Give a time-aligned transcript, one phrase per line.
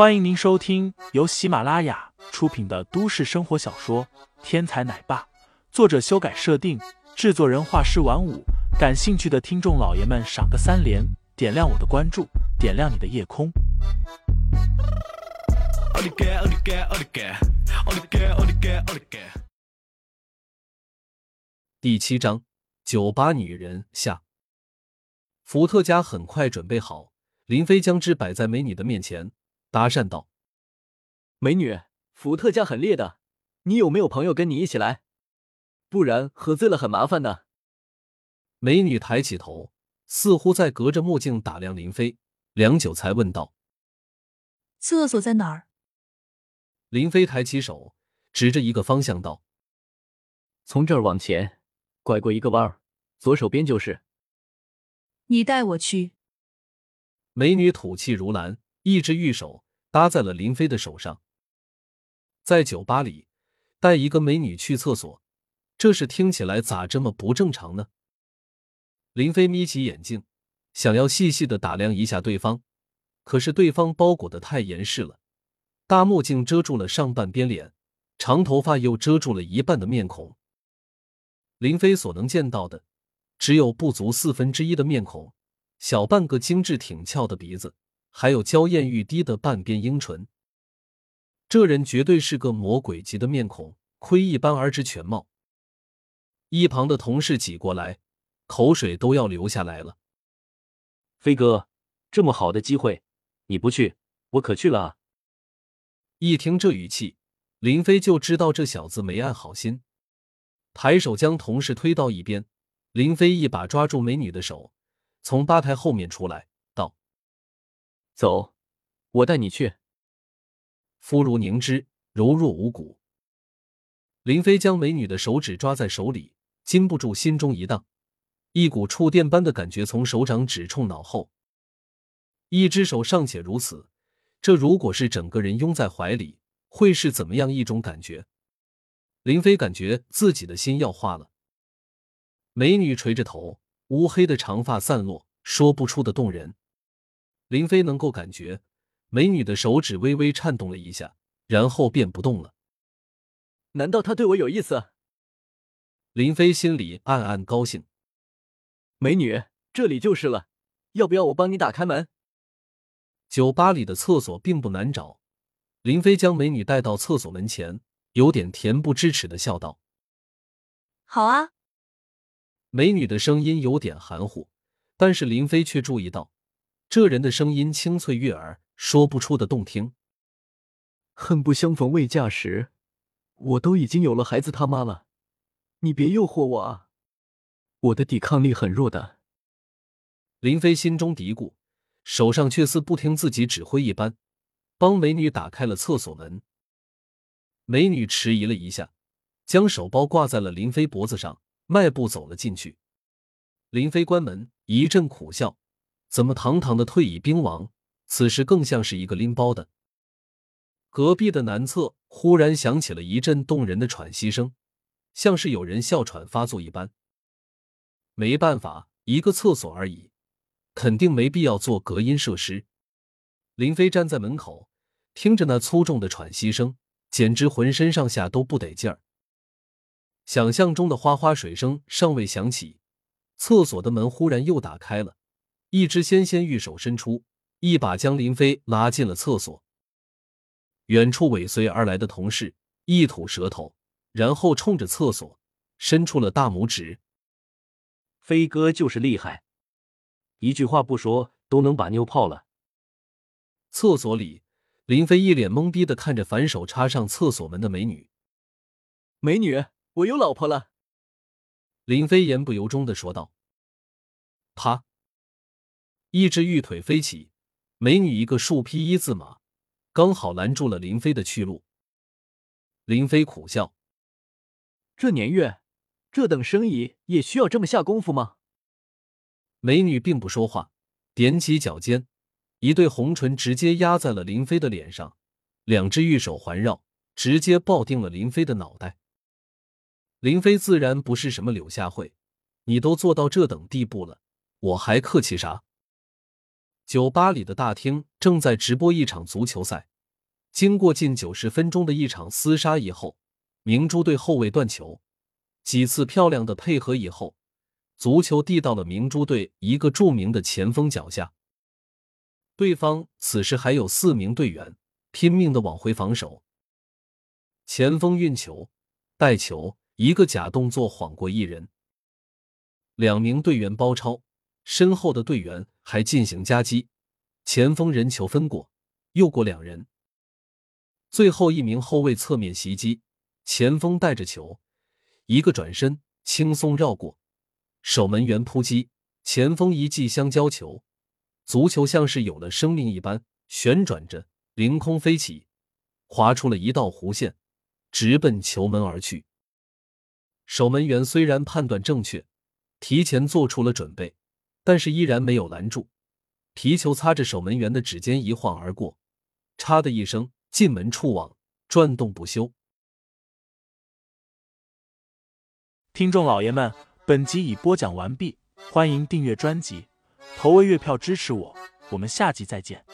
[0.00, 4.06] 欢迎您收听由喜马拉雅出品的都市生活小说
[4.42, 5.18] 《天才奶爸》，
[5.70, 6.80] 作者修改设定，
[7.14, 8.42] 制作人画师晚舞。
[8.78, 11.04] 感兴趣的听众老爷们，赏个三连，
[11.36, 12.26] 点亮我的关注，
[12.58, 13.52] 点亮你的夜空。
[21.78, 22.42] 第七章，
[22.86, 24.22] 酒吧女人下。
[25.44, 27.12] 伏特加很快准备好，
[27.44, 29.30] 林飞将之摆在美女的面前，
[29.70, 30.28] 搭讪道
[31.38, 31.80] ：“美女，
[32.12, 33.18] 伏特加很烈的，
[33.62, 35.02] 你有没有朋友跟你一起来？
[35.88, 37.46] 不然喝醉了很麻烦的。”
[38.58, 39.72] 美女抬起头，
[40.06, 42.18] 似乎在隔着墨镜打量林飞，
[42.52, 43.54] 良久才问道
[44.78, 45.68] ：“厕所在哪儿？”
[46.90, 47.94] 林飞抬起手，
[48.32, 49.42] 指着一个方向道
[50.66, 51.60] ：“从这儿往前，
[52.02, 52.80] 拐过一个弯儿，
[53.18, 54.02] 左手边就是。”
[55.26, 56.12] 你带我去。
[57.32, 61.20] 美女吐气如兰，一只玉手搭在了林飞的手上。
[62.42, 63.28] 在酒吧里，
[63.78, 65.22] 带一个美女去厕所，
[65.76, 67.88] 这事听起来咋这么不正常呢？
[69.12, 70.24] 林飞眯起眼睛，
[70.72, 72.62] 想要细细的打量一下对方，
[73.24, 75.20] 可是对方包裹的太严实了，
[75.86, 77.72] 大墨镜遮住了上半边脸，
[78.18, 80.36] 长头发又遮住了一半的面孔。
[81.58, 82.84] 林飞所能见到的。
[83.38, 85.32] 只有不足四分之一的面孔，
[85.78, 87.74] 小半个精致挺翘的鼻子，
[88.10, 90.26] 还有娇艳欲滴的半边樱唇。
[91.48, 95.26] 这人绝对是个魔鬼级的面孔，窥一斑而知全貌。
[96.50, 97.98] 一旁的同事挤过来，
[98.46, 99.96] 口水都要流下来了。
[101.18, 101.68] 飞哥，
[102.10, 103.02] 这么好的机会，
[103.46, 103.96] 你不去，
[104.30, 104.96] 我可去了啊！
[106.18, 107.16] 一听这语气，
[107.58, 109.82] 林飞就知道这小子没安好心，
[110.72, 112.44] 抬手将同事推到一边。
[112.92, 114.72] 林飞一把抓住美女的手，
[115.22, 116.46] 从吧台后面出来，道
[118.20, 118.52] ：“走，
[119.12, 119.76] 我带你去。”
[121.00, 122.98] 肤如凝脂，柔若无骨。
[124.24, 127.86] 林飞将美女的手指抓在手里，禁不住心中一荡，
[128.52, 131.30] 一股触电般的感觉从手掌指冲脑后。
[132.50, 133.88] 一只手尚且如此，
[134.42, 136.38] 这如果是整个人拥在怀里，
[136.68, 138.26] 会是怎么样一种感觉？
[139.22, 141.30] 林飞感觉自己的心要化了。
[142.52, 146.54] 美女垂着头，乌黑的长发散落，说不出的动人。
[147.50, 148.60] 林飞能够感觉
[149.08, 151.16] 美女的手指微微颤动了一下，
[151.48, 152.54] 然后便不动了。
[153.72, 154.92] 难道他对我有意思？
[156.12, 157.84] 林飞心里暗暗高兴。
[158.98, 160.46] 美女，这里就是了，
[160.92, 162.06] 要不要我帮你打开门？
[163.28, 165.20] 酒吧里的厕所并不难找，
[165.82, 167.80] 林飞将美女带到厕所门前，
[168.12, 169.80] 有点恬不知耻的笑道
[171.04, 171.50] ：“好啊。”
[172.70, 174.48] 美女的声音有点含糊，
[174.96, 176.30] 但是林飞却注意到，
[176.90, 179.94] 这人的声音清脆悦耳，说不出的动听。
[181.14, 182.72] 恨不相逢未嫁时，
[183.36, 185.06] 我都已经有了孩子他妈了，
[185.78, 186.88] 你别诱惑我啊！
[187.78, 189.20] 我的抵抗力很弱的。
[190.40, 191.54] 林飞心中嘀咕，
[192.02, 194.16] 手上却似不听自己指挥一般，
[194.76, 196.42] 帮美女打开了厕所门。
[197.66, 198.92] 美女迟疑了一下，
[199.46, 201.40] 将手包挂在了林飞脖子上。
[201.66, 202.78] 迈步走了进去，
[203.70, 205.56] 林飞关门，一阵苦笑。
[206.10, 207.70] 怎么堂堂的退役兵王，
[208.08, 209.68] 此时更像是一个拎包的？
[210.90, 214.52] 隔壁的男厕忽然响起了一阵动人的喘息声，
[215.14, 216.90] 像是有人哮喘发作一般。
[218.16, 220.10] 没办法，一个厕所而已，
[220.74, 222.66] 肯定没必要做隔音设施。
[223.54, 224.68] 林飞站在门口，
[225.14, 226.76] 听着那粗重的喘息声，
[227.08, 229.00] 简直浑身上下都不得劲儿。
[230.26, 232.80] 想象中的哗哗水声尚未响起，
[233.36, 235.16] 厕所的门忽然又打开了，
[235.70, 237.24] 一只纤纤玉手伸出，
[237.60, 239.62] 一把将林飞拉进了厕所。
[240.86, 242.54] 远处尾随而来的同事
[242.84, 243.76] 一吐舌头，
[244.10, 245.38] 然后冲着厕所
[245.78, 246.98] 伸出了大拇指。
[248.18, 249.44] 飞哥就是厉害，
[250.40, 252.46] 一句话不说都能把妞泡了。
[253.70, 254.42] 厕所里，
[254.86, 258.10] 林飞一脸懵逼的看着反手插上厕所门的美女，
[259.20, 259.64] 美女。
[259.94, 260.70] 我有老婆了，
[261.84, 263.32] 林飞言不由衷的说道。
[264.54, 264.84] 啪！
[266.12, 267.30] 一只玉腿飞起，
[267.78, 269.38] 美女一个竖劈一字马，
[269.92, 271.62] 刚好拦住了林飞的去路。
[272.84, 273.76] 林飞苦笑：
[274.96, 275.60] 这年月，
[276.10, 278.34] 这等生意也需要这么下功夫吗？
[279.60, 280.72] 美女并不说话，
[281.14, 282.08] 踮起脚尖，
[282.58, 285.16] 一对红唇直接压在了林飞的脸上，
[285.62, 286.82] 两只玉手环绕，
[287.14, 288.98] 直接抱定了林飞的脑袋。
[290.18, 292.12] 林飞自然不是什么柳下惠，
[292.64, 294.20] 你都做到这等地步了，
[294.58, 295.62] 我还客气啥？
[296.90, 299.86] 酒吧里的大厅正在直播一场足球赛。
[300.50, 303.16] 经过近九十分钟的一场厮杀以后，
[303.62, 305.00] 明珠队后卫断球，
[305.62, 307.36] 几次漂亮的配合以后，
[307.96, 311.32] 足球递到了明珠队一个著名的前锋脚下。
[312.56, 314.74] 对方此时还有四名队员
[315.12, 316.42] 拼命的往回防守。
[317.66, 318.68] 前锋运球
[319.16, 321.68] 带球，一个假动作晃过一人，
[322.96, 324.22] 两名队员包抄，
[324.72, 326.86] 身后的队员还进行夹击，
[327.44, 328.70] 前锋人球分过，
[329.14, 329.88] 又过两人。
[331.10, 333.00] 最后一名后卫侧面袭击，
[333.44, 334.60] 前锋带着球，
[335.26, 337.18] 一个转身轻松绕过，
[337.82, 338.90] 守门员扑击，
[339.24, 340.84] 前锋一记香蕉球，
[341.44, 345.48] 足球像是有了生命一般旋转着凌空飞起，
[346.06, 347.34] 划出了一道弧线，
[347.90, 349.24] 直奔球门而去。
[350.46, 352.24] 守门员虽然判断正确，
[352.78, 354.14] 提前做出了准备，
[354.70, 355.88] 但是依然没有拦住，
[356.54, 358.96] 皮球擦着守门员的指尖一晃而过，
[359.58, 360.30] 嚓的一声。
[360.52, 361.36] 进门触网，
[361.66, 362.52] 转动不休。
[365.92, 366.72] 听众老爷们，
[367.04, 368.38] 本集已播讲完毕，
[368.70, 369.88] 欢迎订阅专辑，
[370.36, 371.56] 投喂月票支持我，
[371.90, 372.84] 我们下集再见。